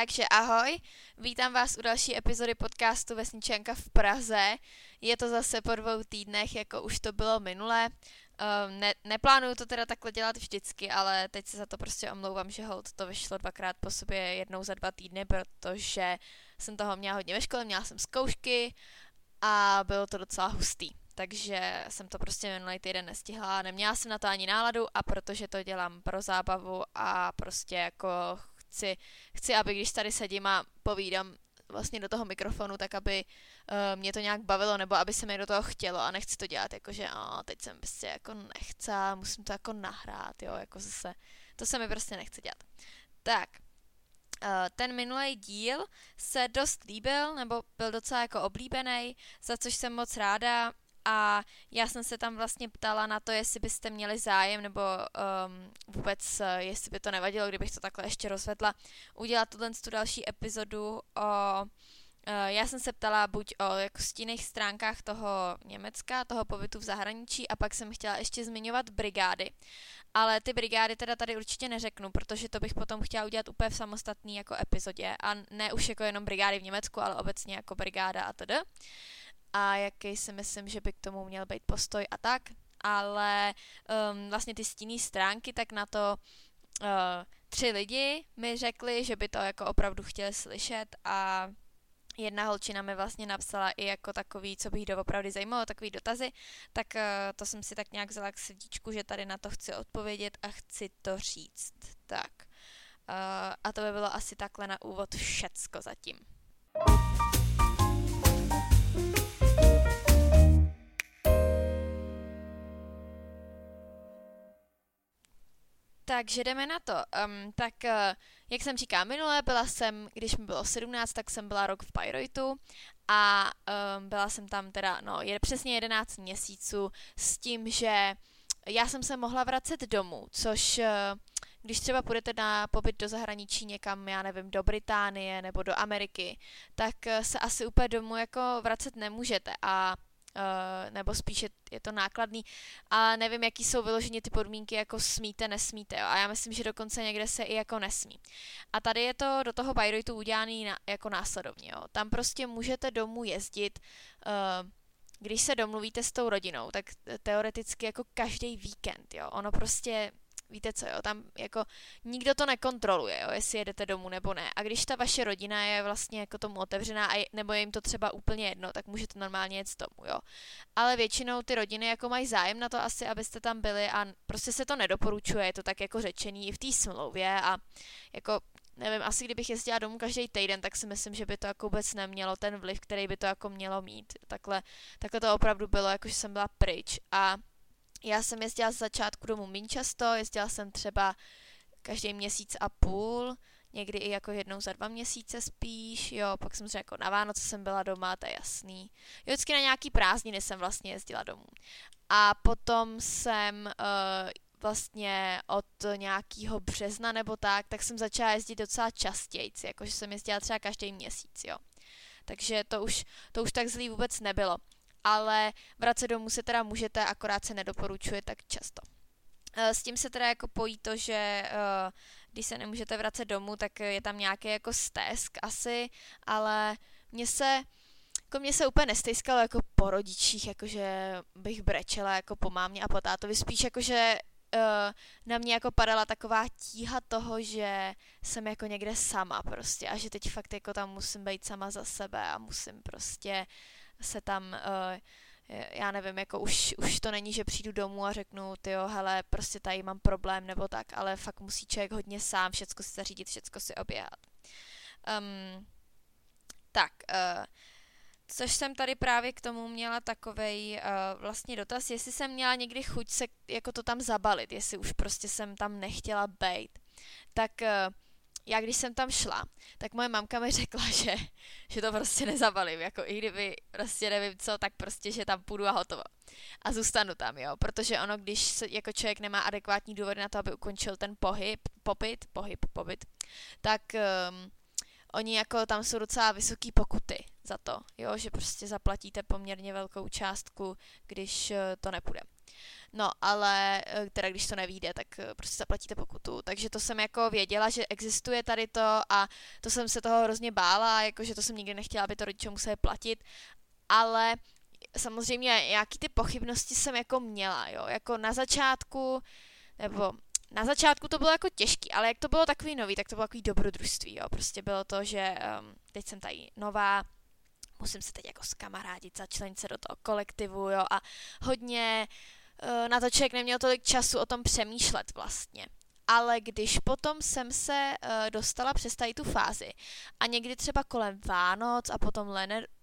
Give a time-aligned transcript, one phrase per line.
[0.00, 0.78] Takže ahoj,
[1.18, 4.56] vítám vás u další epizody podcastu Vesničanka v Praze.
[5.00, 7.88] Je to zase po dvou týdnech, jako už to bylo minule.
[7.88, 12.50] Um, ne, neplánuju to teda takhle dělat vždycky, ale teď se za to prostě omlouvám,
[12.50, 16.18] že hold to vyšlo dvakrát po sobě jednou za dva týdny, protože
[16.58, 18.74] jsem toho měla hodně ve škole, měla jsem zkoušky
[19.40, 20.90] a bylo to docela hustý.
[21.14, 25.48] Takže jsem to prostě minulý týden nestihla, neměla jsem na to ani náladu a protože
[25.48, 28.08] to dělám pro zábavu a prostě jako
[28.70, 28.96] chci,
[29.34, 31.36] chci, aby když tady sedím a povídám
[31.68, 35.38] vlastně do toho mikrofonu, tak aby uh, mě to nějak bavilo, nebo aby se mi
[35.38, 39.44] do toho chtělo a nechci to dělat, jakože a teď jsem prostě jako nechce, musím
[39.44, 41.14] to jako nahrát, jo, jako zase,
[41.56, 42.64] to se mi prostě nechce dělat.
[43.22, 43.48] Tak,
[44.42, 45.84] uh, ten minulý díl
[46.16, 50.72] se dost líbil, nebo byl docela jako oblíbený, za což jsem moc ráda
[51.04, 55.72] a já jsem se tam vlastně ptala na to, jestli byste měli zájem, nebo um,
[55.86, 58.74] vůbec, uh, jestli by to nevadilo, kdybych to takhle ještě rozvedla,
[59.14, 61.64] udělat tuhle tu další epizodu o
[62.28, 65.28] Uh, já jsem se ptala buď o jako stinných stránkách toho
[65.64, 69.50] Německa, toho pobytu v zahraničí a pak jsem chtěla ještě zmiňovat brigády.
[70.14, 73.76] Ale ty brigády teda tady určitě neřeknu, protože to bych potom chtěla udělat úplně v
[73.76, 78.22] samostatný jako epizodě a ne už jako jenom brigády v Německu, ale obecně jako brigáda
[78.22, 78.52] a td
[79.52, 82.42] a jaký si myslím, že by k tomu měl být postoj a tak,
[82.80, 83.54] ale
[84.12, 86.16] um, vlastně ty stinné stránky, tak na to
[86.82, 86.88] uh,
[87.48, 91.48] tři lidi mi řekli, že by to jako opravdu chtěli slyšet a
[92.18, 96.32] jedna holčina mi vlastně napsala i jako takový, co bych doopravdy zajímalo, takový dotazy,
[96.72, 97.00] tak uh,
[97.36, 100.48] to jsem si tak nějak vzala k srdíčku, že tady na to chci odpovědět a
[100.48, 101.74] chci to říct.
[102.06, 102.32] Tak.
[103.08, 106.18] Uh, a to by bylo asi takhle na úvod všecko zatím.
[116.10, 116.92] Takže jdeme na to.
[116.92, 117.90] Um, tak, uh,
[118.50, 121.92] jak jsem říkala minule, byla jsem, když mi bylo 17, tak jsem byla rok v
[121.94, 122.56] Bayreuthu
[123.08, 123.50] a
[123.98, 128.14] um, byla jsem tam teda, no, je přesně 11 měsíců s tím, že
[128.68, 130.84] já jsem se mohla vracet domů, což uh,
[131.62, 136.38] když třeba půjdete na pobyt do zahraničí někam, já nevím, do Británie nebo do Ameriky,
[136.74, 139.96] tak uh, se asi úplně domů jako vracet nemůžete a
[140.36, 142.44] Uh, nebo spíše je to nákladný
[142.90, 146.06] a nevím, jaký jsou vyloženě ty podmínky, jako smíte, nesmíte, jo.
[146.06, 148.20] a já myslím, že dokonce někde se i jako nesmí.
[148.72, 151.82] A tady je to do toho Bayreuthu udělaný na, jako následovně, jo.
[151.92, 153.78] tam prostě můžete domů jezdit,
[154.26, 154.70] uh,
[155.18, 156.84] když se domluvíte s tou rodinou, tak
[157.22, 160.12] teoreticky jako každý víkend, jo, ono prostě
[160.50, 161.64] víte co, jo, tam jako
[162.04, 164.50] nikdo to nekontroluje, jo, jestli jedete domů nebo ne.
[164.56, 167.70] A když ta vaše rodina je vlastně jako tomu otevřená a je, nebo je jim
[167.70, 170.18] to třeba úplně jedno, tak můžete normálně jet z domu, jo.
[170.76, 174.52] Ale většinou ty rodiny jako mají zájem na to asi, abyste tam byli a prostě
[174.52, 177.58] se to nedoporučuje, je to tak jako řečený i v té smlouvě a
[178.14, 178.40] jako
[178.76, 181.94] nevím, asi kdybych jezdila domů každý týden, tak si myslím, že by to jako vůbec
[181.94, 184.12] nemělo ten vliv, který by to jako mělo mít.
[184.28, 184.62] Takhle,
[184.98, 187.36] takhle to opravdu bylo, jako že jsem byla pryč a
[188.02, 191.14] já jsem jezdila z začátku domů méně často, jezdila jsem třeba
[191.82, 193.36] každý měsíc a půl,
[193.72, 197.64] někdy i jako jednou za dva měsíce spíš, jo, pak jsem jako na Vánoce jsem
[197.64, 198.90] byla doma, to je jasný.
[199.26, 201.46] Jo, vždycky na nějaký prázdniny jsem vlastně jezdila domů.
[202.08, 205.66] A potom jsem uh, vlastně od
[205.96, 210.92] nějakého března nebo tak, tak jsem začala jezdit docela častěji, jakože jsem jezdila třeba každý
[210.92, 211.56] měsíc, jo.
[212.24, 214.56] Takže to už, to už tak zlý vůbec nebylo
[215.04, 218.82] ale vracet domů se teda můžete, akorát se nedoporučuje tak často.
[219.56, 221.90] Eh, s tím se teda jako pojí to, že eh,
[222.32, 225.88] když se nemůžete vracet domů, tak je tam nějaký jako stesk asi,
[226.26, 226.76] ale
[227.12, 227.62] mně se
[228.24, 232.88] jako mě se úplně nestejskalo jako po rodičích, jakože bych brečela jako po mámě a
[232.88, 234.18] po tátovi, spíš jakože
[234.54, 234.60] uh,
[235.26, 240.10] na mě jako padala taková tíha toho, že jsem jako někde sama prostě a že
[240.10, 243.46] teď fakt jako tam musím být sama za sebe a musím prostě
[244.02, 244.98] se tam, uh,
[245.70, 249.22] já nevím, jako už, už to není, že přijdu domů a řeknu, ty jo, hele,
[249.30, 253.28] prostě tady mám problém nebo tak, ale fakt musí člověk hodně sám všecko si zařídit,
[253.28, 254.16] všecko si oběhat.
[255.18, 255.66] Um,
[256.72, 257.44] tak, uh,
[258.26, 262.82] což jsem tady právě k tomu měla takovej uh, vlastně dotaz, jestli jsem měla někdy
[262.82, 266.78] chuť se jako to tam zabalit, jestli už prostě jsem tam nechtěla bejt.
[267.34, 267.94] Tak uh,
[268.46, 269.44] já když jsem tam šla,
[269.78, 271.16] tak moje mamka mi řekla, že,
[271.70, 275.66] že to prostě nezabalím, jako i kdyby prostě nevím co, tak prostě, že tam půjdu
[275.66, 276.02] a hotovo.
[276.62, 280.38] A zůstanu tam, jo, protože ono, když se, jako člověk nemá adekvátní důvod na to,
[280.38, 283.04] aby ukončil ten pohyb, popyt, pohyb, pobyt,
[283.60, 284.50] tak um,
[285.14, 290.08] oni jako tam jsou docela vysoký pokuty za to, jo, že prostě zaplatíte poměrně velkou
[290.08, 290.76] částku,
[291.06, 292.20] když uh, to nepůjde.
[292.92, 296.42] No, ale eh, teda když to nevíde, tak eh, prostě zaplatíte pokutu.
[296.42, 299.28] Takže to jsem jako věděla, že existuje tady to a
[299.60, 302.76] to jsem se toho hrozně bála, jakože to jsem nikdy nechtěla, aby to rodiče museli
[302.76, 303.24] platit,
[303.88, 304.36] ale
[304.96, 309.22] samozřejmě nějaký ty pochybnosti jsem jako měla, jo, jako na začátku,
[309.78, 310.12] nebo
[310.50, 313.24] na začátku to bylo jako těžký, ale jak to bylo takový nový, tak to bylo
[313.24, 314.28] takový dobrodružství, jo.
[314.30, 317.02] Prostě bylo to, že um, teď jsem tady nová,
[317.80, 321.00] musím se teď jako skamarádit, začlenit se do toho kolektivu, jo, a
[321.42, 322.39] hodně uh,
[322.88, 325.66] na to člověk neměl tolik času o tom přemýšlet vlastně.
[326.06, 329.70] Ale když potom jsem se uh, dostala přes tady tu fázi
[330.20, 332.28] a někdy třeba kolem Vánoc a potom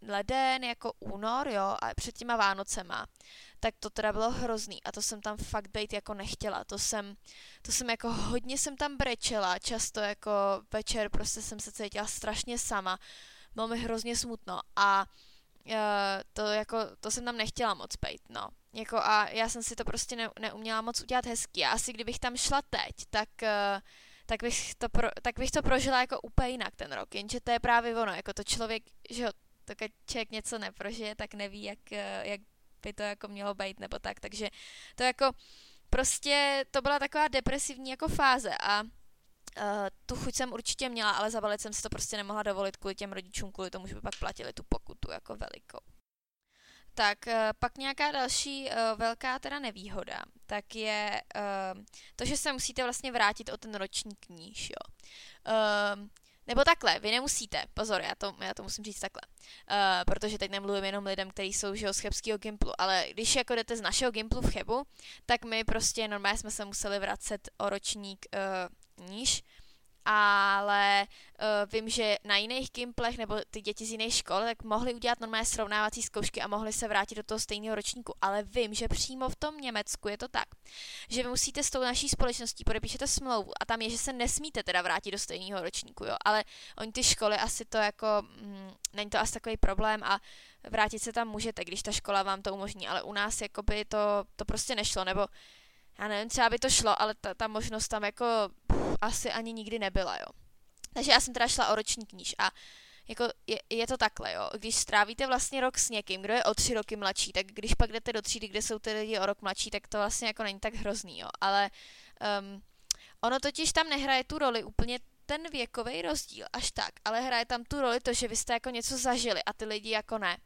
[0.02, 3.08] leden, jako únor, jo, a před těma Vánocema,
[3.60, 6.64] tak to teda bylo hrozný a to jsem tam fakt být jako nechtěla.
[6.64, 7.16] To jsem,
[7.62, 10.32] to jsem jako hodně jsem tam brečela, často jako
[10.74, 12.98] večer prostě jsem se cítila strašně sama,
[13.56, 15.06] bylo mi hrozně smutno a
[15.66, 15.74] uh,
[16.34, 18.50] to jako, to jsem tam nechtěla moc být, no.
[18.74, 22.20] Jako a já jsem si to prostě ne, neuměla moc udělat hezky a asi kdybych
[22.20, 23.82] tam šla teď, tak uh,
[24.28, 27.52] tak bych, to pro, tak bych to prožila jako úplně jinak ten rok, jenže to
[27.52, 29.30] je právě ono, jako to člověk, že jo,
[29.66, 32.42] to když člověk něco neprožije, tak neví, jak, eh, jak
[32.82, 34.50] by to jako mělo být nebo tak, takže
[34.96, 35.32] to jako
[35.90, 38.84] prostě to byla taková depresivní jako fáze a
[39.58, 42.96] Uh, tu chuť jsem určitě měla, ale zabalit jsem si to prostě nemohla dovolit kvůli
[42.96, 45.80] těm rodičům, kvůli tomu, že by pak platili tu pokutu jako velikou.
[46.98, 51.84] Tak uh, pak nějaká další uh, velká teda nevýhoda, tak je uh,
[52.16, 54.94] to, že se musíte vlastně vrátit o ten ročník níž, jo.
[55.48, 56.08] Uh,
[56.48, 59.22] nebo takhle, vy nemusíte, pozor, já to, já to musím říct takhle,
[60.06, 63.78] protože teď nemluvím jenom lidem, kteří jsou že, z chebského Gimplu, ale když jako jdete
[63.78, 64.88] z našeho Gimplu v Chebu,
[65.26, 68.26] tak my prostě normálně jsme se museli vracet o ročník
[69.10, 69.44] níž,
[70.10, 74.94] ale uh, vím, že na jiných Gimplech nebo ty děti z jiných škol tak mohli
[74.94, 78.14] udělat normálně srovnávací zkoušky a mohli se vrátit do toho stejného ročníku.
[78.22, 80.48] Ale vím, že přímo v tom Německu je to tak,
[81.10, 84.64] že vy musíte s tou naší společností podepíšete smlouvu a tam je, že se nesmíte
[84.64, 86.16] teda vrátit do stejného ročníku, jo.
[86.26, 86.44] Ale
[86.78, 88.08] oni ty školy asi to jako,
[88.42, 90.20] mm, není to asi takový problém a
[90.70, 93.98] vrátit se tam můžete, když ta škola vám to umožní, ale u nás jakoby to,
[94.36, 95.28] to prostě nešlo, nebo
[96.00, 98.26] já nevím, třeba by to šlo, ale ta, ta možnost tam jako
[99.02, 100.26] asi ani nikdy nebyla, jo.
[100.94, 102.52] Takže já jsem teda šla o roční kníž a
[103.08, 104.50] jako je, je to takhle, jo.
[104.58, 107.92] Když strávíte vlastně rok s někým, kdo je o tři roky mladší, tak když pak
[107.92, 110.60] jdete do třídy, kde jsou ty lidi o rok mladší, tak to vlastně jako není
[110.60, 111.28] tak hrozný, jo.
[111.42, 111.70] Ale
[112.42, 112.62] um,
[113.22, 117.64] ono totiž tam nehraje tu roli úplně ten věkový rozdíl až tak, ale hraje tam
[117.64, 120.38] tu roli to, že vy jste jako něco zažili a ty lidi jako ne.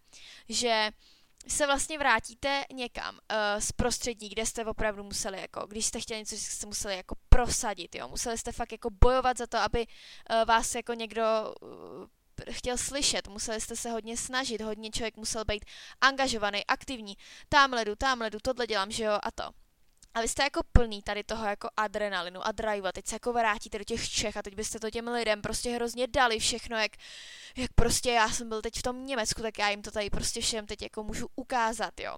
[0.50, 0.92] Že
[1.48, 6.20] se vlastně vrátíte někam uh, z prostředí, kde jste opravdu museli, jako, když jste chtěli
[6.20, 10.46] něco, jste museli jako prosadit, jo, museli jste fakt jako bojovat za to, aby uh,
[10.46, 11.24] vás jako někdo
[11.62, 12.06] uh,
[12.52, 15.66] chtěl slyšet, museli jste se hodně snažit, hodně člověk musel být
[16.02, 17.18] angažovaný, aktivní,
[17.50, 19.44] tamhle jdu, tamhle jdu, tohle dělám, že jo, a to.
[20.14, 23.34] A vy jste jako plný tady toho jako adrenalinu a drive a teď se jako
[23.34, 26.92] vrátíte do těch Čech a teď byste to těm lidem prostě hrozně dali všechno, jak,
[27.58, 30.42] jak prostě já jsem byl teď v tom Německu, tak já jim to tady prostě
[30.42, 32.18] všem teď jako můžu ukázat, jo.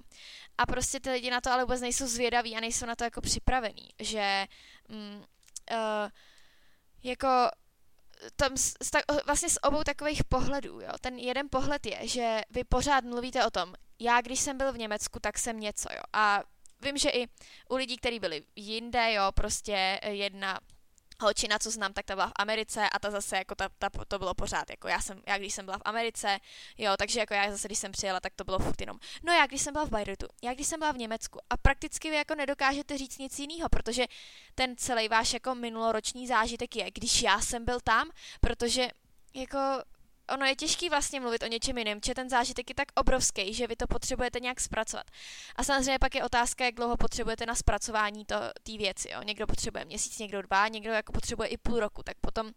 [0.57, 3.21] A prostě ty lidi na to ale vůbec nejsou zvědaví a nejsou na to jako
[3.21, 4.45] připravený, že
[4.89, 5.23] mm,
[5.71, 6.09] uh,
[7.03, 7.27] jako
[8.35, 8.91] tam s, s,
[9.25, 10.91] vlastně z obou takových pohledů, jo.
[11.01, 14.77] Ten jeden pohled je, že vy pořád mluvíte o tom, já když jsem byl v
[14.77, 16.01] Německu, tak jsem něco, jo.
[16.13, 16.43] A
[16.83, 17.27] vím, že i
[17.69, 20.59] u lidí, kteří byli jinde, jo, prostě jedna
[21.21, 24.19] holčina, co znám, tak ta byla v Americe a ta zase, jako ta, ta, to
[24.19, 26.39] bylo pořád, jako já jsem, já když jsem byla v Americe,
[26.77, 29.45] jo, takže jako já zase, když jsem přijela, tak to bylo furt jenom, no já
[29.45, 32.35] když jsem byla v Bayreuthu, já když jsem byla v Německu a prakticky vy jako
[32.35, 34.05] nedokážete říct nic jiného, protože
[34.55, 38.09] ten celý váš jako minuloroční zážitek je, když já jsem byl tam,
[38.41, 38.87] protože
[39.33, 39.59] jako
[40.29, 43.67] ono je těžký vlastně mluvit o něčem jiném, že ten zážitek je tak obrovský, že
[43.67, 45.05] vy to potřebujete nějak zpracovat.
[45.55, 49.09] A samozřejmě pak je otázka, jak dlouho potřebujete na zpracování té věci.
[49.11, 49.23] Jo.
[49.23, 52.51] Někdo potřebuje měsíc, někdo dva, někdo jako potřebuje i půl roku, tak potom uh,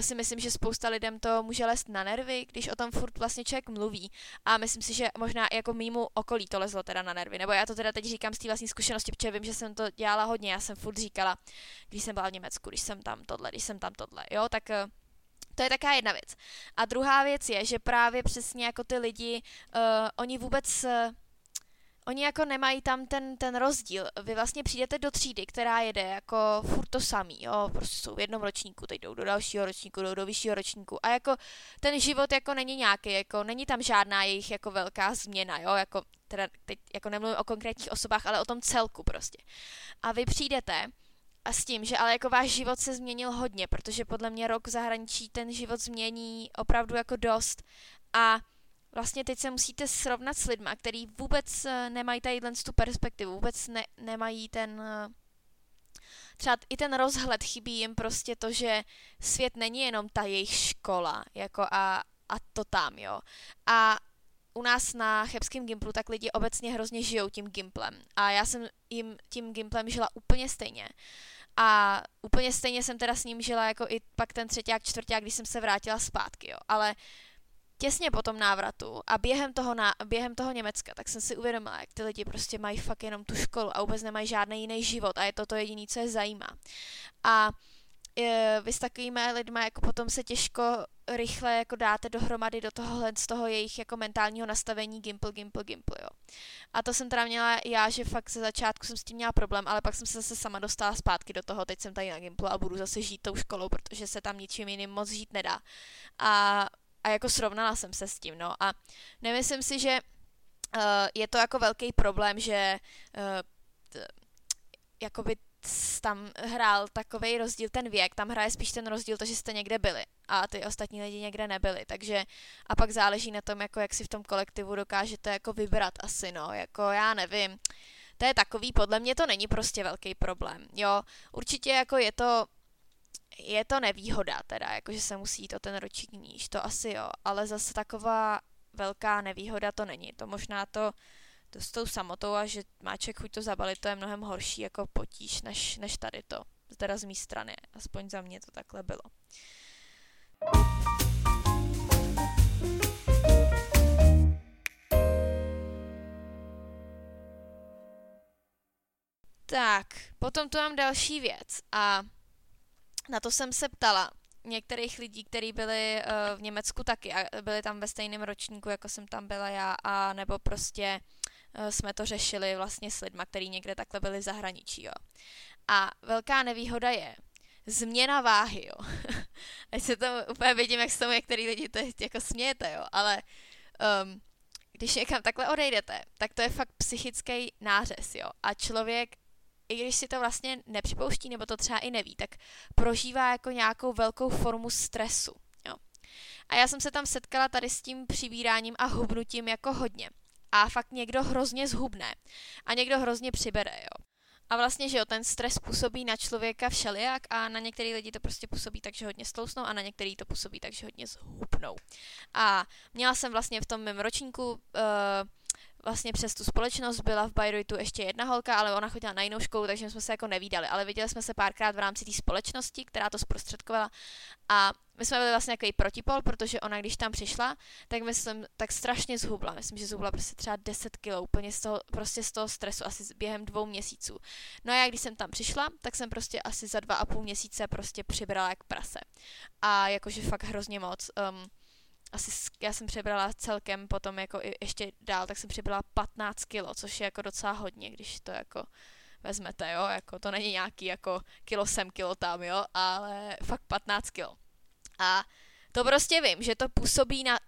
[0.00, 3.44] si myslím, že spousta lidem to může lézt na nervy, když o tom furt vlastně
[3.44, 4.10] člověk mluví.
[4.44, 7.38] A myslím si, že možná i jako mýmu okolí to lezlo teda na nervy.
[7.38, 9.90] Nebo já to teda teď říkám z té vlastní zkušenosti, protože vím, že jsem to
[9.90, 10.52] dělala hodně.
[10.52, 11.38] Já jsem furt říkala,
[11.88, 14.62] když jsem byla v Německu, když jsem tam tohle, když jsem tam tohle, jo, tak
[14.68, 14.90] uh,
[15.58, 16.36] to je taká jedna věc.
[16.76, 19.42] A druhá věc je, že právě přesně jako ty lidi,
[19.74, 19.82] uh,
[20.16, 20.84] oni vůbec...
[20.84, 21.10] Uh,
[22.06, 24.08] Oni jako nemají tam ten, ten rozdíl.
[24.22, 26.36] Vy vlastně přijdete do třídy, která jede jako
[26.66, 30.14] furt to samý, jo, prostě jsou v jednom ročníku, teď jdou do dalšího ročníku, jdou
[30.14, 31.36] do vyššího ročníku a jako
[31.80, 36.02] ten život jako není nějaký, jako není tam žádná jejich jako velká změna, jo, jako
[36.28, 39.38] teda teď jako nemluvím o konkrétních osobách, ale o tom celku prostě.
[40.02, 40.86] A vy přijdete
[41.48, 44.68] a s tím, že ale jako váš život se změnil hodně, protože podle mě rok
[44.68, 47.62] v zahraničí ten život změní opravdu jako dost
[48.12, 48.38] a
[48.94, 53.68] vlastně teď se musíte srovnat s lidma, který vůbec eh, nemají tady tu perspektivu, vůbec
[53.68, 55.08] ne, nemají ten eh,
[56.36, 58.82] třeba i ten rozhled chybí jim prostě to, že
[59.20, 63.20] svět není jenom ta jejich škola, jako a, a to tam, jo.
[63.66, 63.98] A
[64.54, 68.02] u nás na Chebském Gimplu tak lidi obecně hrozně žijou tím Gimplem.
[68.16, 70.88] A já jsem jim tím Gimplem žila úplně stejně.
[71.60, 75.14] A úplně stejně jsem teda s ním žila jako i pak ten třetí a čtvrtý,
[75.20, 76.58] když jsem se vrátila zpátky, jo.
[76.68, 76.94] Ale
[77.78, 81.80] těsně po tom návratu a během toho, na, během toho Německa, tak jsem si uvědomila,
[81.80, 85.18] jak ty lidi prostě mají fakt jenom tu školu a vůbec nemají žádný jiný život
[85.18, 86.48] a je to to jediné, co je zajímá.
[87.24, 87.50] A
[88.62, 90.62] vy s takovými lidmi jako potom se těžko
[91.16, 95.94] rychle jako dáte dohromady do tohohle z toho jejich jako mentálního nastavení gimpl, gimpl, gimpl,
[96.02, 96.08] jo.
[96.72, 99.68] A to jsem teda měla já, že fakt ze začátku jsem s tím měla problém,
[99.68, 102.46] ale pak jsem se zase sama dostala zpátky do toho, teď jsem tady na gimplu
[102.46, 105.60] a budu zase žít tou školou, protože se tam ničím jiným moc žít nedá.
[106.18, 106.66] A
[107.04, 108.72] a jako srovnala jsem se s tím, no a
[109.22, 109.98] nemyslím si, že
[110.76, 110.82] uh,
[111.14, 112.78] je to jako velký problém, že
[113.16, 113.22] uh,
[113.88, 114.08] t,
[115.02, 115.36] jakoby
[116.00, 119.78] tam hrál takový rozdíl ten věk, tam hraje spíš ten rozdíl to, že jste někde
[119.78, 122.24] byli a ty ostatní lidi někde nebyli, takže
[122.66, 126.32] a pak záleží na tom, jako jak si v tom kolektivu dokážete jako vybrat asi,
[126.32, 127.58] no, jako já nevím,
[128.18, 132.46] to je takový, podle mě to není prostě velký problém, jo, určitě jako je to
[133.38, 137.08] je to nevýhoda teda, jakože se musí jít o ten ročník níž, to asi jo,
[137.24, 138.40] ale zase taková
[138.78, 140.12] velká nevýhoda to není.
[140.12, 140.92] To možná to,
[141.50, 144.60] to s tou samotou a že má člověk chuť to zabalit, to je mnohem horší
[144.60, 146.42] jako potíž, než, než tady to.
[146.76, 149.00] Teda z mé strany, aspoň za mě to takhle bylo.
[159.46, 159.86] Tak,
[160.18, 162.02] potom tu mám další věc a
[163.08, 164.10] na to jsem se ptala
[164.44, 168.88] některých lidí, kteří byli uh, v Německu taky a byli tam ve stejném ročníku, jako
[168.88, 171.00] jsem tam byla já, a nebo prostě
[171.70, 174.92] jsme to řešili vlastně s lidma, kteří někde takhle byli v zahraničí, jo.
[175.68, 177.16] A velká nevýhoda je
[177.66, 178.86] změna váhy, jo.
[179.72, 183.22] Ať se to úplně vidím, jak se tomu některý lidi to jako smějete, jo, ale
[184.02, 184.20] um,
[184.72, 188.30] když někam takhle odejdete, tak to je fakt psychický nářez, jo.
[188.42, 189.16] A člověk
[189.68, 192.30] i když si to vlastně nepřipouští, nebo to třeba i neví, tak
[192.74, 195.32] prožívá jako nějakou velkou formu stresu.
[195.66, 195.74] Jo.
[196.48, 200.10] A já jsem se tam setkala tady s tím přibíráním a hubnutím jako hodně.
[200.52, 202.14] A fakt někdo hrozně zhubne.
[202.66, 204.04] A někdo hrozně přibere, jo.
[204.50, 208.20] A vlastně, že jo, ten stres působí na člověka všelijak a na některý lidi to
[208.20, 211.76] prostě působí tak, že hodně stlousnou a na některý to působí tak, že hodně zhubnou.
[212.34, 212.64] A
[212.94, 214.58] měla jsem vlastně v tom mém ročníku uh,
[215.88, 219.40] vlastně přes tu společnost byla v Bayreuthu ještě jedna holka, ale ona chodila na jinou
[219.40, 222.84] školu, takže jsme se jako nevídali, ale viděli jsme se párkrát v rámci té společnosti,
[222.84, 223.90] která to zprostředkovala
[224.48, 227.56] a my jsme byli vlastně takový protipol, protože ona, když tam přišla,
[227.88, 229.54] tak myslím, tak strašně zhubla.
[229.54, 233.04] Myslím, že zhubla prostě třeba 10 kg úplně z toho, prostě z toho stresu, asi
[233.16, 234.18] během dvou měsíců.
[234.64, 237.22] No a já, když jsem tam přišla, tak jsem prostě asi za dva a půl
[237.22, 239.00] měsíce prostě přibrala jak prase.
[239.62, 241.10] A jakože fakt hrozně moc.
[241.30, 241.50] Um,
[242.12, 246.74] asi já jsem přebrala celkem potom jako i ještě dál, tak jsem přebrala 15 kilo,
[246.74, 248.64] což je jako docela hodně, když to jako
[249.22, 254.10] vezmete, jo, jako to není nějaký jako kilo sem, kilo tam, jo, ale fakt 15
[254.10, 254.36] kilo.
[254.98, 255.24] A
[255.72, 257.38] to prostě vím, že to působí na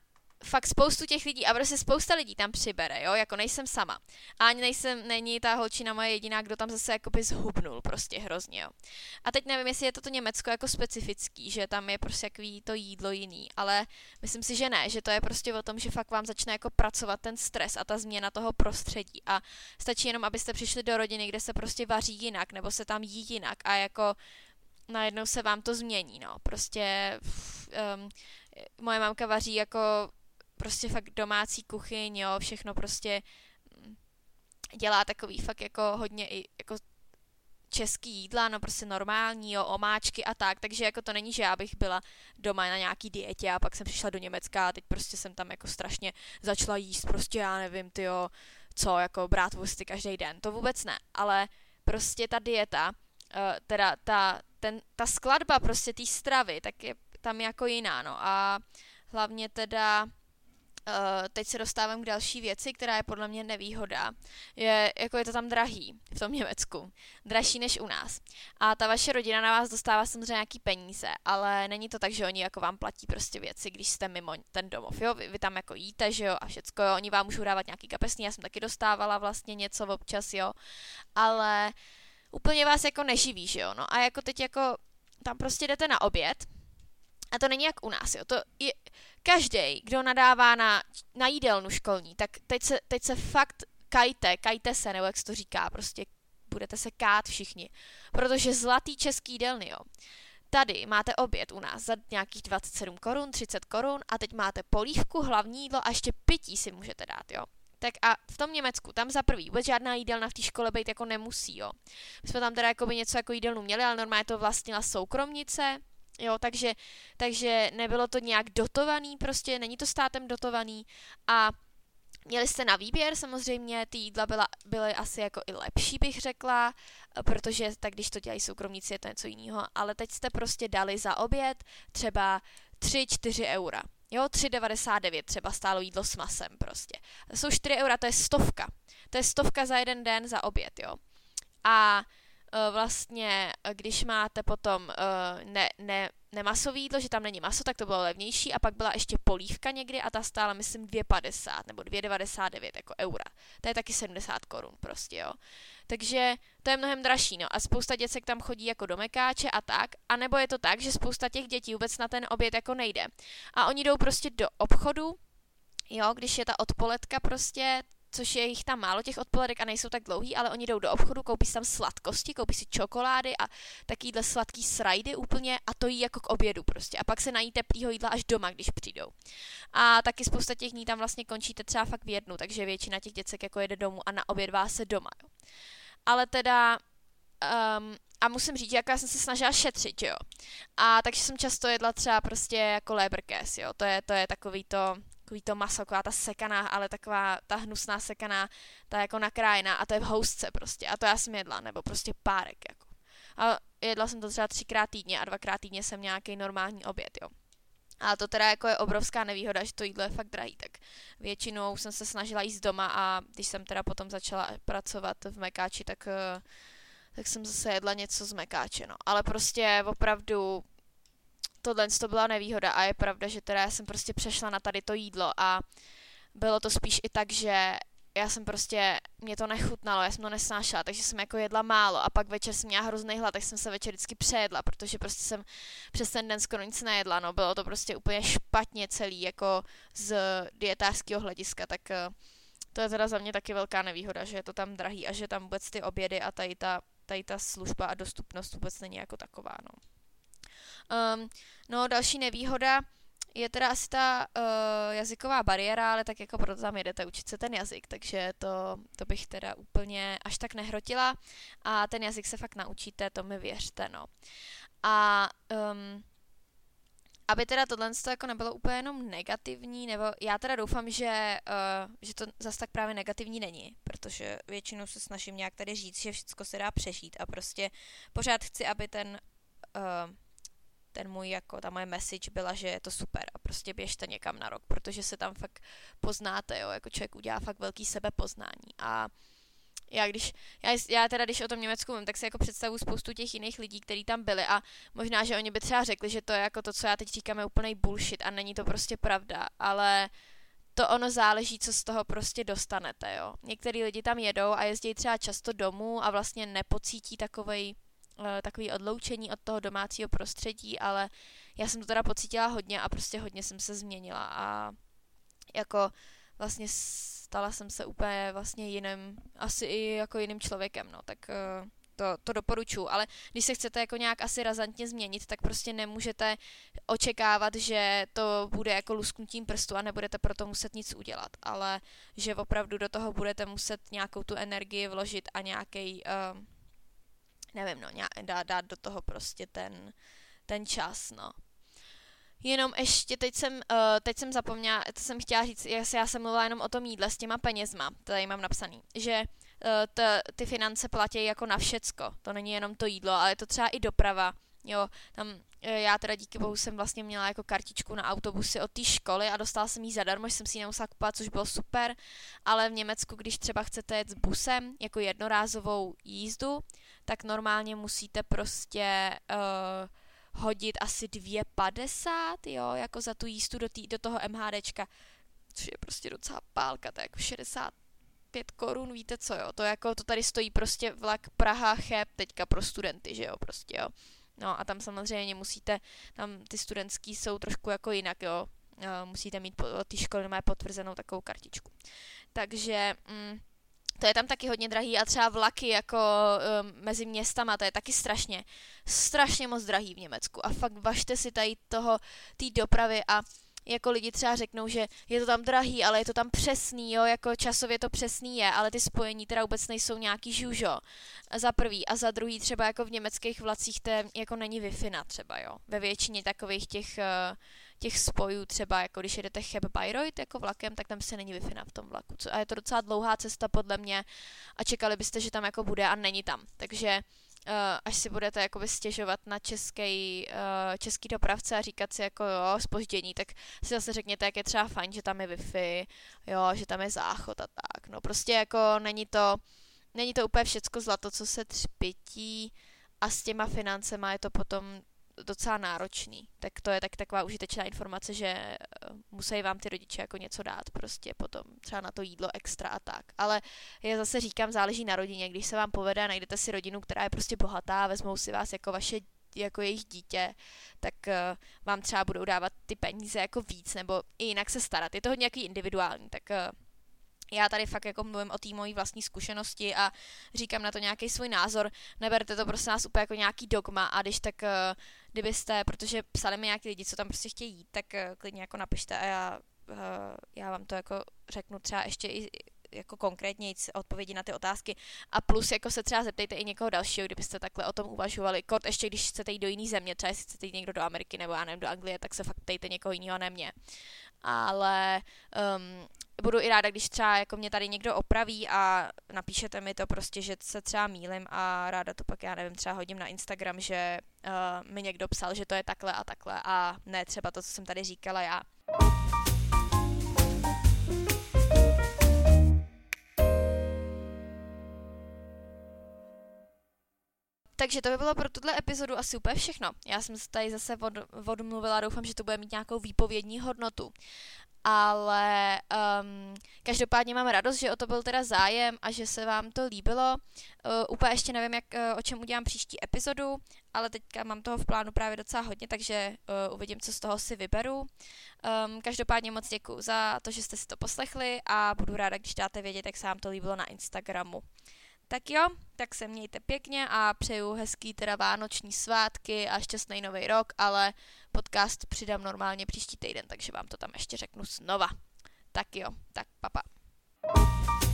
[0.45, 3.99] fakt spoustu těch lidí a prostě spousta lidí tam přibere, jo, jako nejsem sama.
[4.39, 8.61] A ani nejsem, není ta holčina moje jediná, kdo tam zase jakoby zhubnul prostě hrozně,
[8.61, 8.69] jo.
[9.25, 12.63] A teď nevím, jestli je to to Německo jako specifický, že tam je prostě jaký
[12.63, 13.87] to jídlo jiný, ale
[14.23, 16.71] myslím si, že ne, že to je prostě o tom, že fakt vám začne jako
[16.71, 19.41] pracovat ten stres a ta změna toho prostředí a
[19.81, 23.27] stačí jenom, abyste přišli do rodiny, kde se prostě vaří jinak, nebo se tam jí
[23.29, 24.15] jinak a jako
[24.89, 27.19] najednou se vám to změní, no, prostě
[27.95, 28.09] um,
[28.81, 29.79] moje mamka vaří jako
[30.61, 33.23] prostě fakt domácí kuchyň, jo, všechno prostě
[33.77, 33.97] mm,
[34.81, 36.77] dělá takový fakt jako hodně i jako
[37.71, 41.57] český jídla, no prostě normální, jo, omáčky a tak, takže jako to není, že já
[41.57, 42.01] bych byla
[42.39, 45.51] doma na nějaký dietě a pak jsem přišla do Německa a teď prostě jsem tam
[45.51, 46.13] jako strašně
[46.43, 48.29] začala jíst prostě, já nevím, ty jo,
[48.75, 51.49] co, jako brát vůsty každý den, to vůbec ne, ale
[51.85, 57.41] prostě ta dieta, uh, teda ta, ten, ta skladba prostě té stravy, tak je tam
[57.41, 58.59] jako jiná, no a
[59.13, 60.07] hlavně teda
[60.89, 64.11] Uh, teď se dostávám k další věci, která je podle mě nevýhoda.
[64.57, 66.93] Je, jako je to tam drahý v tom Německu.
[67.25, 68.21] Dražší než u nás.
[68.61, 72.27] A ta vaše rodina na vás dostává samozřejmě nějaký peníze, ale není to tak, že
[72.27, 75.01] oni jako vám platí prostě věci, když jste mimo ten domov.
[75.01, 75.15] Jo?
[75.15, 76.95] Vy, vy tam jako jíte, že jo, a všecko, jo?
[76.97, 80.53] oni vám můžou dávat nějaký kapesný, já jsem taky dostávala vlastně něco občas, jo,
[81.15, 81.73] ale
[82.31, 84.77] úplně vás jako neživí, že jo, no a jako teď jako
[85.25, 86.47] tam prostě jdete na oběd,
[87.31, 88.25] a to není jak u nás, jo.
[88.27, 88.73] To je,
[89.23, 90.83] každý, kdo nadává na,
[91.15, 95.25] na jídelnu školní, tak teď se, teď se fakt kajte, kajte se, nebo jak se
[95.25, 96.05] to říká, prostě
[96.51, 97.71] budete se kát všichni.
[98.13, 99.79] Protože zlatý český jídelny, jo.
[100.51, 105.23] Tady máte oběd u nás za nějakých 27 korun, 30 korun a teď máte polívku,
[105.23, 107.45] hlavní jídlo a ještě pití si můžete dát, jo.
[107.79, 110.89] Tak a v tom Německu, tam za prvý vůbec žádná jídelna v té škole být
[110.89, 111.71] jako nemusí, jo.
[112.23, 115.79] My jsme tam teda jako by něco jako jídelnu měli, ale normálně to vlastnila soukromnice,
[116.19, 116.73] jo, takže,
[117.17, 120.87] takže nebylo to nějak dotovaný prostě, není to státem dotovaný
[121.27, 121.51] a
[122.25, 126.75] Měli jste na výběr, samozřejmě ty jídla byla, byly asi jako i lepší, bych řekla,
[127.25, 130.99] protože tak když to dělají soukromníci, je to něco jiného, ale teď jste prostě dali
[130.99, 132.43] za oběd třeba
[132.79, 133.83] 3-4 eura.
[134.11, 136.99] Jo, 3,99 třeba stálo jídlo s masem prostě.
[137.35, 138.67] Jsou 4 eura, to je stovka.
[139.11, 140.95] To je stovka za jeden den za oběd, jo.
[141.65, 142.03] A
[142.71, 147.87] vlastně, když máte potom uh, ne, ne, nemasový jídlo, že tam není maso, tak to
[147.87, 152.71] bylo levnější a pak byla ještě polívka někdy a ta stála myslím 2,50 nebo 2,99
[152.75, 153.25] jako eura.
[153.61, 155.33] To je taky 70 korun prostě, jo.
[155.87, 157.47] Takže to je mnohem dražší, no.
[157.51, 159.91] A spousta děcek tam chodí jako do mekáče a tak.
[160.09, 163.07] A nebo je to tak, že spousta těch dětí vůbec na ten oběd jako nejde.
[163.55, 165.19] A oni jdou prostě do obchodu,
[165.91, 169.89] jo, když je ta odpoledka prostě, což je jich tam málo těch odpoledek a nejsou
[169.89, 173.47] tak dlouhý, ale oni jdou do obchodu, koupí si tam sladkosti, koupí si čokolády a
[173.87, 176.99] takovýhle sladký srajdy úplně a to jí jako k obědu prostě.
[176.99, 179.07] A pak se nají teplýho jídla až doma, když přijdou.
[179.73, 183.13] A taky spousta těch dní tam vlastně končíte třeba fakt v jednu, takže většina těch
[183.13, 185.11] děcek jako jede domů a na oběd vás se doma.
[185.23, 185.29] Jo.
[186.07, 186.79] Ale teda
[187.79, 190.15] um, a musím říct, jako já jsem se snažila šetřit, jo.
[190.77, 193.73] A takže jsem často jedla třeba prostě jako leberkäs, jo.
[193.77, 194.97] To je, to je takový to,
[195.31, 198.49] takový to maso, taková ta sekaná, ale taková ta hnusná sekaná,
[198.89, 201.83] ta jako nakrájená a to je v housce prostě a to já jsem jedla, nebo
[201.83, 202.87] prostě párek jako.
[203.37, 207.29] A jedla jsem to třeba třikrát týdně a dvakrát týdně jsem nějaký normální oběd, jo.
[208.01, 210.83] A to teda jako je obrovská nevýhoda, že to jídlo je fakt drahý, tak
[211.21, 215.85] většinou jsem se snažila jíst doma a když jsem teda potom začala pracovat v Mekáči,
[215.85, 216.43] tak, eh,
[217.15, 218.97] tak jsem zase jedla něco z Mekáče, no.
[219.07, 220.65] Ale prostě opravdu
[221.63, 224.83] tohle to byla nevýhoda a je pravda, že teda já jsem prostě přešla na tady
[224.83, 225.61] to jídlo a
[226.35, 227.79] bylo to spíš i tak, že
[228.17, 232.05] já jsem prostě, mě to nechutnalo, já jsem to nesnášela, takže jsem jako jedla málo
[232.05, 235.23] a pak večer jsem měla hrozný hlad, tak jsem se večer vždycky přejedla, protože prostě
[235.23, 235.45] jsem
[235.93, 239.63] přes ten den skoro nic nejedla, no bylo to prostě úplně špatně celý, jako
[239.95, 240.17] z
[240.53, 242.09] dietářského hlediska, tak eh,
[242.73, 245.29] to je teda za mě taky velká nevýhoda, že je to tam drahý a že
[245.29, 249.17] tam vůbec ty obědy a tady ta, tady ta služba a dostupnost vůbec není jako
[249.17, 250.00] taková, no.
[250.91, 251.29] Um,
[251.69, 252.81] no, další nevýhoda
[253.35, 254.43] je teda asi ta uh,
[254.95, 259.05] jazyková bariéra, ale tak jako proto tam jedete učit se ten jazyk, takže to, to
[259.05, 261.15] bych teda úplně až tak nehrotila
[261.63, 264.05] a ten jazyk se fakt naučíte, to mi věřte, no.
[264.83, 265.29] A
[265.73, 266.05] um,
[267.29, 272.15] aby teda tohle jako nebylo úplně jenom negativní, nebo já teda doufám, že, uh, že
[272.15, 276.45] to zase tak právě negativní není, protože většinou se snažím nějak tady říct, že všechno
[276.45, 277.71] se dá přežít a prostě
[278.13, 279.19] pořád chci, aby ten
[279.77, 280.15] uh,
[280.93, 284.39] ten můj, jako ta moje message byla, že je to super a prostě běžte někam
[284.39, 285.61] na rok, protože se tam fakt
[286.01, 289.09] poznáte, jo, jako člověk udělá fakt velký sebepoznání a
[289.91, 293.13] já, když, já, já teda, když o tom Německu mluvím, tak si jako představu spoustu
[293.13, 294.61] těch jiných lidí, kteří tam byli a
[294.95, 297.39] možná, že oni by třeba řekli, že to je jako to, co já teď říkám,
[297.39, 300.11] je úplný bullshit a není to prostě pravda, ale
[300.75, 303.35] to ono záleží, co z toho prostě dostanete, jo.
[303.43, 307.75] Některý lidi tam jedou a jezdí třeba často domů a vlastně nepocítí takovej
[308.43, 311.11] takový odloučení od toho domácího prostředí, ale
[311.59, 314.73] já jsem to teda pocítila hodně a prostě hodně jsem se změnila a
[315.55, 315.91] jako
[316.39, 321.69] vlastně stala jsem se úplně vlastně jiným, asi i jako jiným člověkem, no, tak uh,
[321.97, 326.37] to, to doporučuji, ale když se chcete jako nějak asi razantně změnit, tak prostě nemůžete
[326.87, 331.81] očekávat, že to bude jako lusknutím prstu a nebudete proto muset nic udělat, ale
[332.17, 336.60] že opravdu do toho budete muset nějakou tu energii vložit a nějaký uh, eh,
[337.55, 337.89] nevím, no,
[338.23, 339.93] dát, dát do toho prostě ten,
[340.47, 341.33] ten čas, no.
[342.43, 343.61] Jenom ještě, teď jsem, uh,
[344.03, 347.17] teď jsem zapomněla, to jsem chtěla říct, já jsem mluvila jenom o tom jídle s
[347.17, 352.33] těma penězma, tady mám napsaný, že uh, t, ty finance platí jako na všecko, to
[352.33, 354.33] není jenom to jídlo, ale je to třeba i doprava,
[354.65, 358.71] jo, tam eh, já teda díky bohu jsem vlastně měla jako kartičku na autobusy od
[358.71, 361.47] té školy a dostala jsem ji zadarmo, že jsem si ji nemusela kupovat, což bylo
[361.47, 361.95] super,
[362.45, 366.61] ale v Německu, když třeba chcete jet s busem jako jednorázovou jízdu,
[367.11, 373.87] tak normálně musíte prostě uh, hodit asi 2,50, jo, jako za tu jízdu do, tý,
[373.87, 374.87] do toho MHDčka,
[375.55, 380.05] což je prostě docela pálka, je jako 65 korun, víte co, jo, to jako, to
[380.05, 383.89] tady stojí prostě vlak Praha Cheb teďka pro studenty, že jo, prostě, jo.
[384.39, 385.81] No a tam samozřejmě musíte,
[386.15, 388.47] tam ty studentský jsou trošku jako jinak, jo,
[389.05, 391.73] musíte mít od té školy potvrzenou takovou kartičku.
[392.33, 393.41] Takže mm,
[394.01, 395.99] to je tam taky hodně drahý a třeba vlaky jako
[396.63, 398.45] um, mezi městama, to je taky strašně,
[398.87, 401.99] strašně moc drahý v Německu a fakt važte si tady toho,
[402.37, 403.23] té dopravy a
[403.67, 407.05] jako lidi třeba řeknou, že je to tam drahý, ale je to tam přesný, jo,
[407.05, 410.79] jako časově to přesný je, ale ty spojení teda vůbec nejsou nějaký žužo.
[411.37, 414.73] Za prvý a za druhý třeba jako v německých vlacích to jako není wi
[415.07, 415.57] třeba, jo.
[415.69, 417.37] Ve většině takových těch uh,
[417.81, 421.41] těch spojů, třeba jako když jedete Cheb Bayreuth jako vlakem, tak tam se není wi
[421.41, 422.15] v tom vlaku.
[422.31, 424.05] A je to docela dlouhá cesta podle mě
[424.57, 426.47] a čekali byste, že tam jako bude a není tam.
[426.57, 427.01] Takže
[427.49, 432.25] uh, až si budete jakoby stěžovat na český, uh, český dopravce a říkat si jako
[432.25, 433.29] jo, spoždění, tak
[433.65, 435.87] si zase řekněte, jak je třeba fajn, že tam je Wi-Fi,
[436.27, 437.89] jo, že tam je záchod a tak.
[437.89, 439.37] No prostě jako není to,
[439.95, 442.53] není to úplně všecko zlato, co se třpití
[443.01, 444.83] a s těma financema je to potom
[445.25, 446.29] docela náročný.
[446.39, 448.57] Tak to je tak taková užitečná informace, že eh,
[449.11, 452.79] musí vám ty rodiče jako něco dát prostě potom třeba na to jídlo extra a
[452.79, 453.05] tak.
[453.19, 453.41] Ale
[453.83, 455.29] já zase říkám, záleží na rodině.
[455.29, 458.53] Když se vám povede a najdete si rodinu, která je prostě bohatá, vezmou si vás
[458.53, 458.97] jako vaše
[459.37, 460.35] jako jejich dítě,
[460.81, 461.13] tak uh,
[461.67, 464.95] vám třeba budou dávat ty peníze jako víc, nebo i jinak se starat.
[464.95, 466.37] Je to hodně nějaký individuální, tak uh,
[467.33, 469.91] já tady fakt jako mluvím o té mojí vlastní zkušenosti a
[470.35, 471.71] říkám na to nějaký svůj názor.
[472.01, 474.49] Neberte to prostě nás úplně jako nějaký dogma a když tak, uh,
[475.13, 478.57] kdybyste, protože psali mi nějaký lidi, co tam prostě chtějí jít, tak uh, klidně jako
[478.57, 479.77] napište a já, uh,
[480.37, 482.31] já vám to jako řeknu třeba ještě i
[482.73, 484.77] jako konkrétně odpovědi na ty otázky.
[485.13, 488.43] A plus jako se třeba zeptejte i někoho dalšího, kdybyste takhle o tom uvažovali.
[488.43, 491.19] Kort ještě když chcete jít do jiné země, třeba jestli chcete jít někdo do Ameriky
[491.19, 493.53] nebo já nevím, do Anglie, tak se fakt ptejte někoho jiného, ne mě.
[494.23, 495.01] Ale
[495.57, 495.89] um,
[496.23, 500.23] budu i ráda, když třeba jako mě tady někdo opraví a napíšete mi to prostě,
[500.23, 503.99] že se třeba mílim a ráda to pak, já nevím, třeba hodím na Instagram, že
[504.27, 507.49] uh, mi někdo psal, že to je takhle a takhle a ne třeba to, co
[507.49, 508.41] jsem tady říkala já.
[517.61, 519.71] Takže to by bylo pro tuhle epizodu asi úplně všechno.
[519.87, 520.93] Já jsem se tady zase od,
[521.27, 523.93] odmluvila, doufám, že to bude mít nějakou výpovědní hodnotu
[524.65, 525.61] ale
[526.01, 529.67] um, každopádně mám radost, že o to byl teda zájem a že se vám to
[529.67, 530.17] líbilo.
[530.17, 533.37] Uh, úplně ještě nevím, jak, uh, o čem udělám příští epizodu,
[533.75, 536.17] ale teďka mám toho v plánu právě docela hodně, takže
[536.49, 537.81] uh, uvidím, co z toho si vyberu.
[537.81, 542.35] Um, každopádně moc děkuji za to, že jste si to poslechli a budu ráda, když
[542.35, 544.43] dáte vědět, jak se vám to líbilo na Instagramu.
[545.13, 550.27] Tak jo, tak se mějte pěkně a přeju hezký teda vánoční svátky a šťastný nový
[550.27, 550.93] rok, ale
[551.33, 554.89] podcast přidám normálně příští týden, takže vám to tam ještě řeknu znova.
[555.53, 556.63] Tak jo, tak papa.
[557.35, 557.90] Pa.